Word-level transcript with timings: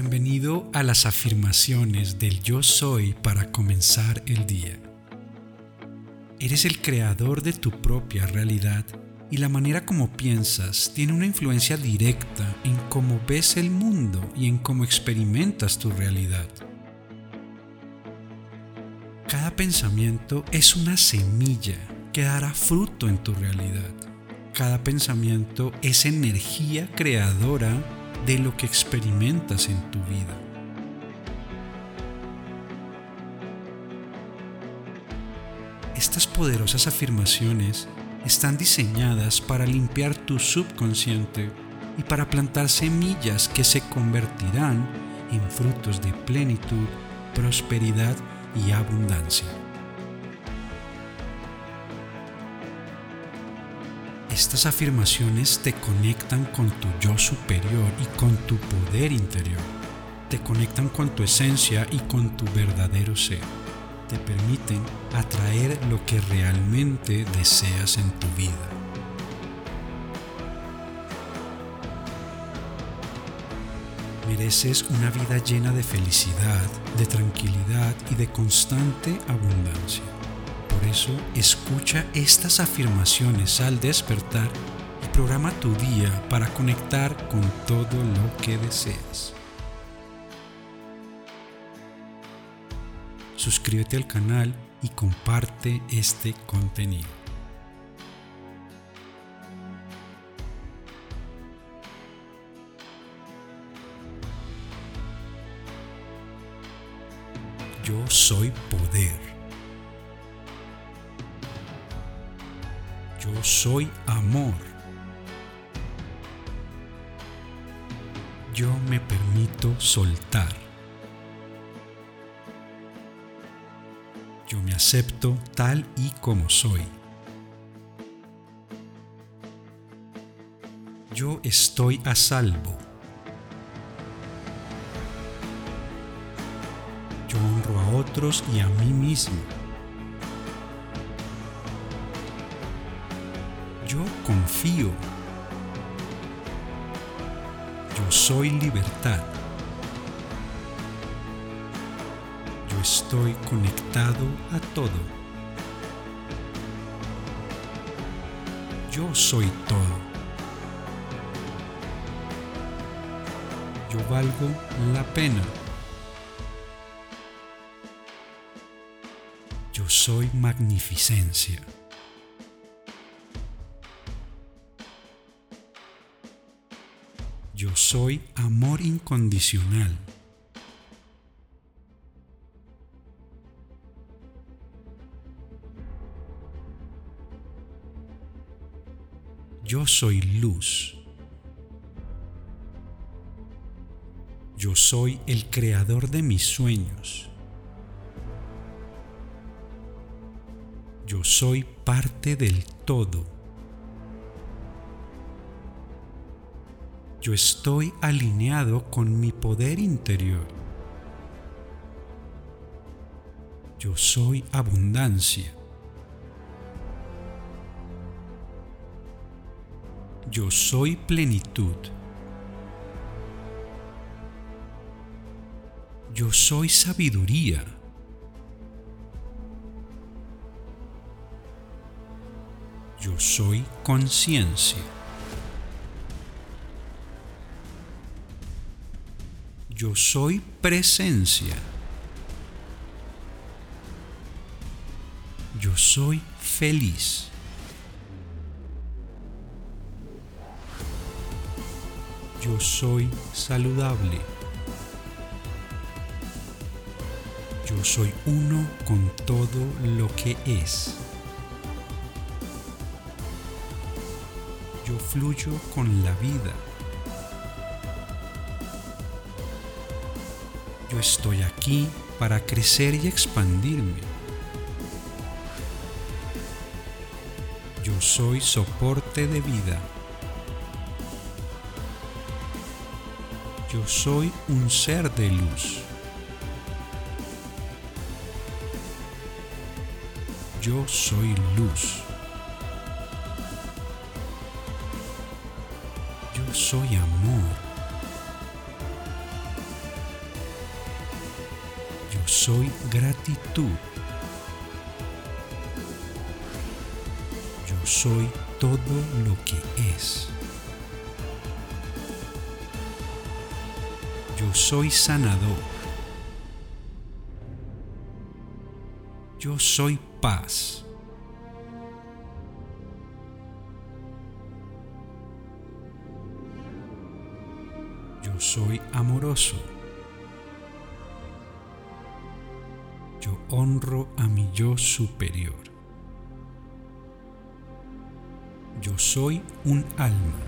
Bienvenido 0.00 0.70
a 0.74 0.84
las 0.84 1.06
afirmaciones 1.06 2.20
del 2.20 2.40
yo 2.40 2.62
soy 2.62 3.14
para 3.14 3.50
comenzar 3.50 4.22
el 4.26 4.46
día. 4.46 4.78
Eres 6.38 6.64
el 6.66 6.80
creador 6.80 7.42
de 7.42 7.52
tu 7.52 7.72
propia 7.82 8.24
realidad 8.26 8.84
y 9.28 9.38
la 9.38 9.48
manera 9.48 9.84
como 9.84 10.12
piensas 10.12 10.92
tiene 10.94 11.14
una 11.14 11.26
influencia 11.26 11.76
directa 11.76 12.54
en 12.62 12.76
cómo 12.88 13.20
ves 13.26 13.56
el 13.56 13.72
mundo 13.72 14.20
y 14.36 14.46
en 14.46 14.58
cómo 14.58 14.84
experimentas 14.84 15.80
tu 15.80 15.90
realidad. 15.90 16.46
Cada 19.26 19.56
pensamiento 19.56 20.44
es 20.52 20.76
una 20.76 20.96
semilla 20.96 21.76
que 22.12 22.22
dará 22.22 22.54
fruto 22.54 23.08
en 23.08 23.18
tu 23.18 23.34
realidad. 23.34 23.90
Cada 24.54 24.84
pensamiento 24.84 25.72
es 25.82 26.06
energía 26.06 26.88
creadora 26.94 27.97
de 28.26 28.38
lo 28.38 28.56
que 28.56 28.66
experimentas 28.66 29.68
en 29.68 29.80
tu 29.90 29.98
vida. 30.04 30.36
Estas 35.96 36.26
poderosas 36.26 36.86
afirmaciones 36.86 37.88
están 38.24 38.56
diseñadas 38.56 39.40
para 39.40 39.66
limpiar 39.66 40.14
tu 40.14 40.38
subconsciente 40.38 41.50
y 41.96 42.02
para 42.02 42.28
plantar 42.30 42.68
semillas 42.68 43.48
que 43.48 43.64
se 43.64 43.80
convertirán 43.88 44.88
en 45.32 45.50
frutos 45.50 46.00
de 46.00 46.12
plenitud, 46.12 46.86
prosperidad 47.34 48.16
y 48.66 48.70
abundancia. 48.70 49.46
Estas 54.38 54.66
afirmaciones 54.66 55.58
te 55.64 55.72
conectan 55.72 56.44
con 56.44 56.70
tu 56.70 56.86
yo 57.00 57.18
superior 57.18 57.90
y 58.00 58.16
con 58.16 58.36
tu 58.46 58.56
poder 58.56 59.10
interior. 59.10 59.58
Te 60.30 60.38
conectan 60.38 60.90
con 60.90 61.10
tu 61.10 61.24
esencia 61.24 61.84
y 61.90 61.98
con 61.98 62.36
tu 62.36 62.44
verdadero 62.54 63.16
ser. 63.16 63.40
Te 64.08 64.16
permiten 64.16 64.80
atraer 65.12 65.84
lo 65.86 66.06
que 66.06 66.20
realmente 66.20 67.24
deseas 67.36 67.98
en 67.98 68.12
tu 68.12 68.28
vida. 68.36 68.68
Mereces 74.28 74.84
una 74.84 75.10
vida 75.10 75.38
llena 75.38 75.72
de 75.72 75.82
felicidad, 75.82 76.70
de 76.96 77.06
tranquilidad 77.06 77.92
y 78.08 78.14
de 78.14 78.28
constante 78.28 79.18
abundancia. 79.26 80.17
Por 80.78 80.88
eso, 80.88 81.10
escucha 81.34 82.06
estas 82.14 82.60
afirmaciones 82.60 83.60
al 83.60 83.80
despertar 83.80 84.48
y 85.02 85.08
programa 85.08 85.50
tu 85.58 85.74
día 85.74 86.08
para 86.28 86.46
conectar 86.54 87.28
con 87.28 87.40
todo 87.66 87.96
lo 87.96 88.36
que 88.40 88.56
deseas. 88.58 89.34
Suscríbete 93.34 93.96
al 93.96 94.06
canal 94.06 94.54
y 94.80 94.88
comparte 94.90 95.82
este 95.90 96.32
contenido. 96.46 97.08
Yo 107.82 108.06
soy 108.06 108.52
poder. 108.70 109.27
Yo 113.34 113.44
soy 113.44 113.90
amor. 114.06 114.54
Yo 118.54 118.68
me 118.88 118.98
permito 119.00 119.78
soltar. 119.78 120.48
Yo 124.48 124.60
me 124.62 124.72
acepto 124.72 125.36
tal 125.54 125.84
y 125.96 126.10
como 126.20 126.48
soy. 126.48 126.82
Yo 131.14 131.40
estoy 131.42 132.00
a 132.04 132.14
salvo. 132.14 132.78
Yo 137.28 137.38
honro 137.38 137.78
a 137.78 137.88
otros 137.98 138.42
y 138.54 138.60
a 138.60 138.68
mí 138.68 138.86
mismo. 138.86 139.67
Yo 143.88 144.04
confío. 144.26 144.90
Yo 147.96 148.12
soy 148.12 148.50
libertad. 148.50 149.24
Yo 152.68 152.78
estoy 152.82 153.32
conectado 153.48 154.26
a 154.52 154.60
todo. 154.74 155.00
Yo 158.92 159.14
soy 159.14 159.46
todo. 159.66 159.96
Yo 163.90 164.06
valgo 164.10 164.50
la 164.92 165.02
pena. 165.14 165.40
Yo 169.72 169.88
soy 169.88 170.28
magnificencia. 170.34 171.62
Soy 177.90 178.20
amor 178.34 178.82
incondicional. 178.82 179.96
Yo 189.64 189.86
soy 189.86 190.20
luz. 190.20 190.98
Yo 194.58 194.76
soy 194.76 195.18
el 195.26 195.48
creador 195.48 196.10
de 196.10 196.20
mis 196.20 196.42
sueños. 196.44 197.30
Yo 201.06 201.24
soy 201.24 201.64
parte 201.86 202.36
del 202.36 202.66
todo. 202.84 203.37
Yo 207.20 207.32
estoy 207.32 207.92
alineado 208.00 208.88
con 208.90 209.18
mi 209.18 209.32
poder 209.32 209.78
interior. 209.80 210.46
Yo 213.78 213.96
soy 213.96 214.44
abundancia. 214.52 215.52
Yo 220.30 220.50
soy 220.50 220.96
plenitud. 220.96 221.76
Yo 226.14 226.32
soy 226.32 226.68
sabiduría. 226.68 227.64
Yo 233.00 233.18
soy 233.18 233.64
conciencia. 233.84 234.97
Yo 239.78 239.94
soy 239.94 240.40
presencia. 240.60 241.54
Yo 245.60 245.76
soy 245.76 246.20
feliz. 246.40 247.28
Yo 252.42 252.58
soy 252.58 253.08
saludable. 253.32 254.20
Yo 257.64 257.84
soy 257.84 258.12
uno 258.26 258.66
con 258.84 259.08
todo 259.26 259.64
lo 259.96 260.12
que 260.16 260.36
es. 260.44 260.96
Yo 264.84 264.98
fluyo 264.98 265.52
con 265.72 266.02
la 266.02 266.12
vida. 266.14 266.67
Estoy 270.98 271.42
aquí 271.42 271.88
para 272.18 272.44
crecer 272.44 272.92
y 272.94 273.06
expandirme. 273.06 274.00
Yo 277.84 278.00
soy 278.00 278.40
soporte 278.40 279.28
de 279.28 279.40
vida. 279.40 279.78
Yo 283.72 283.86
soy 283.86 284.32
un 284.48 284.68
ser 284.68 285.08
de 285.14 285.30
luz. 285.30 285.82
Yo 290.60 290.86
soy 290.88 291.36
luz. 291.56 292.02
Yo 296.34 296.54
soy 296.54 296.96
amor. 296.96 297.67
Soy 302.48 302.72
gratitud. 302.90 303.76
Yo 307.68 307.76
soy 307.84 308.26
todo 308.58 308.94
lo 309.26 309.36
que 309.44 309.58
es. 309.94 310.30
Yo 314.38 314.54
soy 314.54 314.90
sanador. 314.90 315.58
Yo 319.38 319.58
soy 319.58 319.98
paz. 320.22 320.86
Yo 328.22 328.40
soy 328.40 328.80
amoroso. 328.94 329.77
Honro 333.50 334.08
a 334.16 334.28
mi 334.28 334.50
yo 334.52 334.76
superior. 334.76 335.54
Yo 338.80 338.96
soy 338.98 339.42
un 339.64 339.84
alma. 339.96 340.38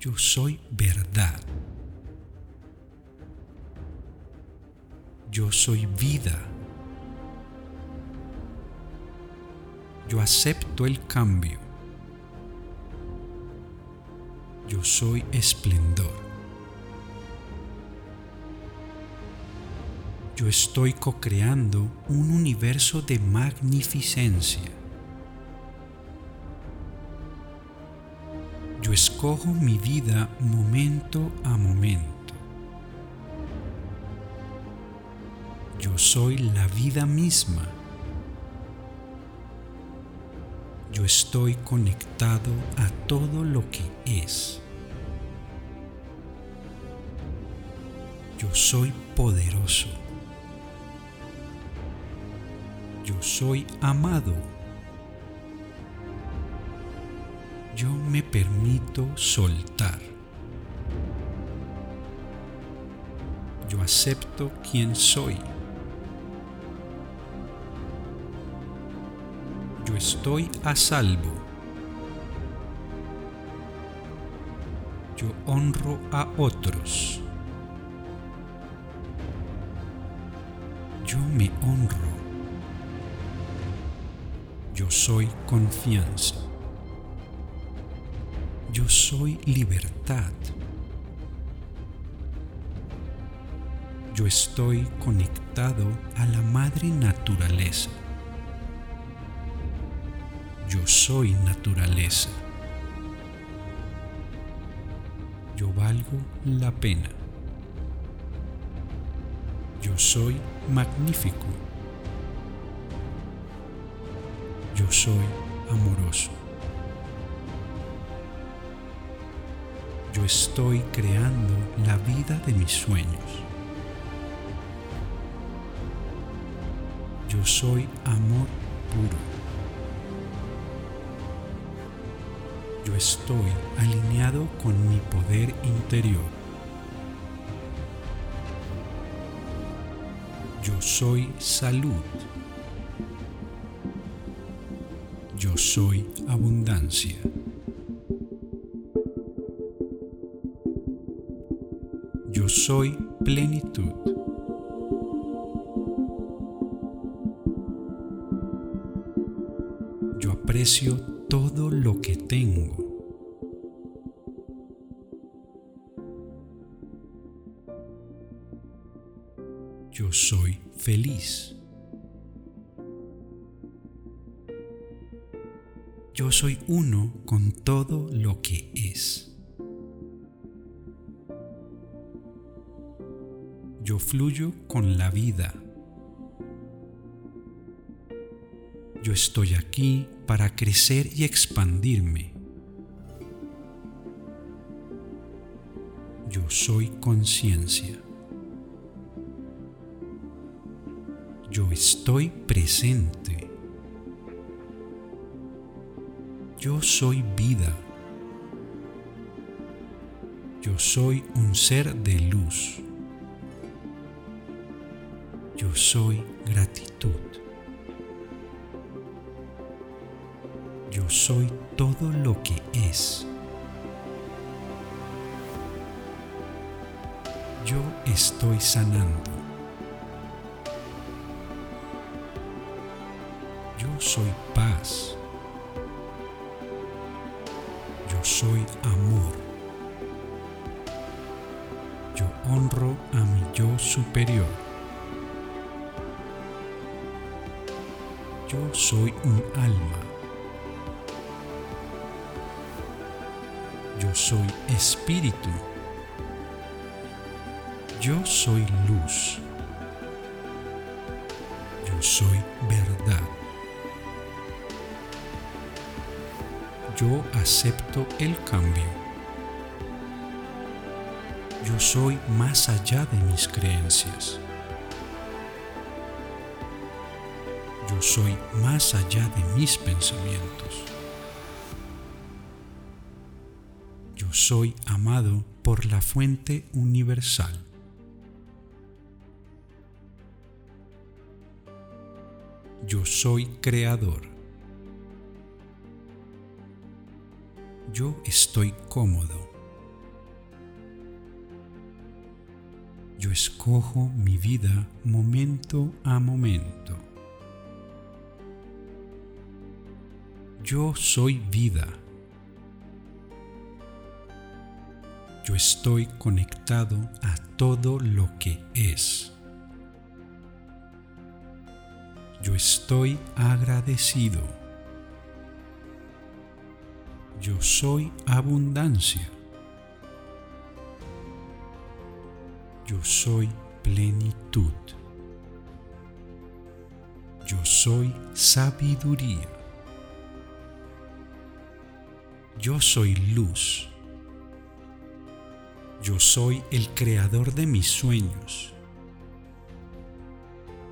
Yo 0.00 0.16
soy 0.16 0.58
verdad. 0.70 1.40
Yo 5.30 5.52
soy 5.52 5.86
vida. 5.86 6.38
Yo 10.08 10.20
acepto 10.20 10.86
el 10.86 11.06
cambio. 11.06 11.58
Yo 14.68 14.82
soy 14.82 15.24
esplendor. 15.32 16.21
Yo 20.34 20.48
estoy 20.48 20.94
co-creando 20.94 21.88
un 22.08 22.30
universo 22.30 23.02
de 23.02 23.18
magnificencia. 23.18 24.62
Yo 28.80 28.92
escojo 28.92 29.48
mi 29.52 29.76
vida 29.76 30.30
momento 30.40 31.30
a 31.44 31.56
momento. 31.58 32.34
Yo 35.78 35.98
soy 35.98 36.38
la 36.38 36.66
vida 36.68 37.04
misma. 37.04 37.68
Yo 40.92 41.04
estoy 41.04 41.54
conectado 41.56 42.50
a 42.78 42.88
todo 43.06 43.44
lo 43.44 43.62
que 43.70 43.82
es. 44.06 44.60
Yo 48.38 48.52
soy 48.54 48.92
poderoso. 49.14 50.01
Yo 53.04 53.20
soy 53.20 53.66
amado. 53.80 54.34
Yo 57.74 57.88
me 57.90 58.22
permito 58.22 59.08
soltar. 59.16 59.98
Yo 63.68 63.80
acepto 63.80 64.52
quien 64.70 64.94
soy. 64.94 65.36
Yo 69.84 69.96
estoy 69.96 70.48
a 70.62 70.76
salvo. 70.76 71.32
Yo 75.16 75.28
honro 75.46 75.98
a 76.12 76.28
otros. 76.36 77.20
Yo 81.04 81.18
me 81.18 81.50
honro. 81.62 82.11
Yo 84.82 84.90
soy 84.90 85.28
confianza. 85.46 86.34
Yo 88.72 88.88
soy 88.88 89.38
libertad. 89.44 90.32
Yo 94.12 94.26
estoy 94.26 94.88
conectado 94.98 95.86
a 96.16 96.26
la 96.26 96.42
madre 96.42 96.88
naturaleza. 96.88 97.90
Yo 100.68 100.84
soy 100.84 101.30
naturaleza. 101.44 102.30
Yo 105.56 105.72
valgo 105.74 106.18
la 106.44 106.72
pena. 106.72 107.08
Yo 109.80 109.96
soy 109.96 110.40
magnífico. 110.74 111.46
Yo 114.74 114.90
soy 114.90 115.24
amoroso. 115.70 116.30
Yo 120.14 120.24
estoy 120.24 120.80
creando 120.92 121.54
la 121.86 121.96
vida 121.98 122.38
de 122.46 122.52
mis 122.52 122.70
sueños. 122.72 123.42
Yo 127.28 127.44
soy 127.44 127.88
amor 128.04 128.46
puro. 128.92 129.18
Yo 132.84 132.94
estoy 132.94 133.52
alineado 133.78 134.46
con 134.62 134.88
mi 134.88 134.98
poder 134.98 135.54
interior. 135.64 136.24
Yo 140.62 140.80
soy 140.80 141.32
salud. 141.38 142.02
Yo 145.42 145.56
soy 145.56 146.06
abundancia. 146.28 147.16
Yo 152.30 152.48
soy 152.48 152.96
plenitud. 153.24 153.90
Yo 160.20 160.30
aprecio 160.30 160.96
todo 161.28 161.70
lo 161.70 162.00
que 162.00 162.14
tengo. 162.14 162.76
Yo 169.90 170.12
soy 170.12 170.60
feliz. 170.76 171.56
Yo 176.22 176.30
soy 176.30 176.56
uno 176.68 177.12
con 177.24 177.50
todo 177.50 178.08
lo 178.12 178.42
que 178.42 178.70
es. 178.76 179.36
Yo 183.82 183.98
fluyo 183.98 184.52
con 184.68 184.98
la 184.98 185.10
vida. 185.10 185.52
Yo 189.02 189.12
estoy 189.12 189.54
aquí 189.54 190.06
para 190.24 190.54
crecer 190.54 191.08
y 191.12 191.24
expandirme. 191.24 192.32
Yo 196.30 196.48
soy 196.48 196.86
conciencia. 197.00 198.00
Yo 201.50 201.72
estoy 201.72 202.30
presente. 202.46 203.41
Yo 206.62 206.80
soy 206.80 207.24
vida. 207.36 207.76
Yo 210.60 210.78
soy 210.78 211.24
un 211.34 211.56
ser 211.56 211.92
de 211.92 212.20
luz. 212.20 212.78
Yo 215.56 215.74
soy 215.74 216.22
gratitud. 216.46 217.18
Yo 220.92 221.10
soy 221.10 221.50
todo 221.76 222.12
lo 222.22 222.40
que 222.44 222.62
es. 222.88 223.26
Yo 227.66 227.82
estoy 228.06 228.60
sanando. 228.60 229.32
Yo 233.80 233.88
soy 233.98 234.30
paz. 234.54 235.16
Yo 238.22 238.28
soy 238.28 238.64
amor. 238.84 239.32
Yo 242.14 242.24
honro 242.48 242.96
a 243.12 243.16
mi 243.16 243.42
yo 243.52 243.76
superior. 243.80 244.46
Yo 248.48 248.72
soy 248.72 249.12
un 249.24 249.42
alma. 249.56 249.98
Yo 253.98 254.14
soy 254.14 254.46
espíritu. 254.68 255.50
Yo 258.00 258.24
soy 258.24 258.64
luz. 258.86 259.38
Yo 261.88 262.00
soy 262.00 262.40
verdad. 262.68 263.41
Yo 266.96 267.24
acepto 267.34 268.06
el 268.18 268.36
cambio. 268.44 268.84
Yo 271.64 271.78
soy 271.80 272.18
más 272.36 272.68
allá 272.68 273.06
de 273.06 273.18
mis 273.18 273.48
creencias. 273.48 274.38
Yo 277.88 278.02
soy 278.02 278.36
más 278.62 278.94
allá 278.94 279.28
de 279.28 279.44
mis 279.54 279.78
pensamientos. 279.78 280.84
Yo 284.16 284.32
soy 284.32 284.74
amado 284.86 285.44
por 285.62 285.86
la 285.86 286.00
fuente 286.00 286.66
universal. 286.72 287.58
Yo 292.86 293.06
soy 293.06 293.46
creador. 293.60 294.31
Yo 297.92 298.16
estoy 298.24 298.72
cómodo. 298.88 299.50
Yo 303.18 303.30
escojo 303.30 304.08
mi 304.16 304.38
vida 304.38 304.88
momento 305.04 305.92
a 306.02 306.18
momento. 306.18 306.96
Yo 310.64 310.94
soy 310.94 311.38
vida. 311.50 311.86
Yo 315.44 315.54
estoy 315.54 316.06
conectado 316.18 316.96
a 317.20 317.34
todo 317.58 317.98
lo 318.00 318.30
que 318.38 318.58
es. 318.72 319.34
Yo 322.42 322.54
estoy 322.54 323.18
agradecido. 323.36 324.61
Yo 327.42 327.60
soy 327.60 328.12
abundancia. 328.26 329.28
Yo 332.86 333.02
soy 333.02 333.48
plenitud. 333.82 334.70
Yo 337.44 337.56
soy 337.64 338.14
sabiduría. 338.32 339.48
Yo 342.60 342.80
soy 342.80 343.16
luz. 343.16 343.88
Yo 346.00 346.20
soy 346.20 346.62
el 346.70 346.90
creador 346.90 347.54
de 347.54 347.66
mis 347.66 347.88
sueños. 347.88 348.72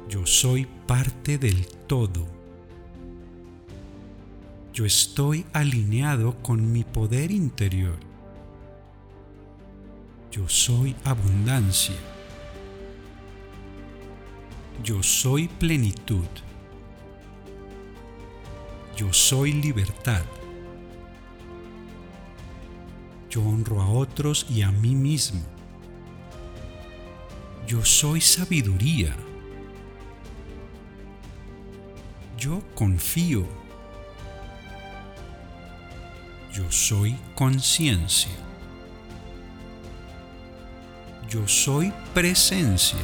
Yo 0.08 0.26
soy 0.26 0.66
parte 0.88 1.38
del 1.38 1.68
todo. 1.86 2.39
Yo 4.72 4.84
estoy 4.84 5.44
alineado 5.52 6.40
con 6.42 6.72
mi 6.72 6.84
poder 6.84 7.32
interior. 7.32 7.98
Yo 10.30 10.48
soy 10.48 10.94
abundancia. 11.04 11.96
Yo 14.84 15.02
soy 15.02 15.48
plenitud. 15.48 16.28
Yo 18.96 19.12
soy 19.12 19.52
libertad. 19.54 20.22
Yo 23.28 23.42
honro 23.42 23.82
a 23.82 23.88
otros 23.88 24.46
y 24.48 24.62
a 24.62 24.70
mí 24.70 24.94
mismo. 24.94 25.42
Yo 27.66 27.84
soy 27.84 28.20
sabiduría. 28.20 29.16
Yo 32.38 32.62
confío. 32.74 33.59
Yo 36.52 36.70
soy 36.70 37.16
conciencia. 37.36 38.32
Yo 41.28 41.46
soy 41.46 41.92
presencia. 42.12 42.98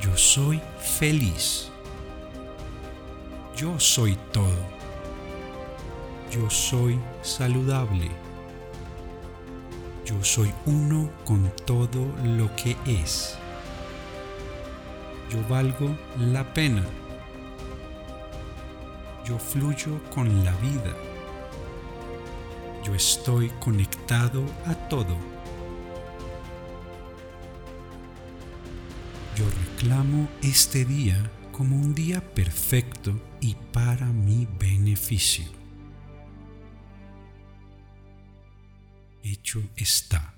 Yo 0.00 0.16
soy 0.16 0.60
feliz. 0.80 1.70
Yo 3.56 3.78
soy 3.78 4.18
todo. 4.32 4.66
Yo 6.32 6.50
soy 6.50 6.98
saludable. 7.22 8.10
Yo 10.04 10.24
soy 10.24 10.52
uno 10.66 11.08
con 11.24 11.52
todo 11.64 12.04
lo 12.24 12.54
que 12.56 12.76
es. 12.84 13.38
Yo 15.30 15.38
valgo 15.48 15.96
la 16.18 16.52
pena. 16.52 16.84
Yo 19.24 19.38
fluyo 19.38 20.00
con 20.12 20.44
la 20.44 20.52
vida. 20.56 21.07
Yo 22.88 22.94
estoy 22.94 23.50
conectado 23.60 24.46
a 24.64 24.74
todo. 24.88 25.14
Yo 29.36 29.44
reclamo 29.50 30.26
este 30.42 30.86
día 30.86 31.30
como 31.52 31.76
un 31.76 31.94
día 31.94 32.22
perfecto 32.32 33.12
y 33.42 33.56
para 33.74 34.06
mi 34.06 34.48
beneficio. 34.58 35.44
Hecho 39.22 39.62
está. 39.76 40.37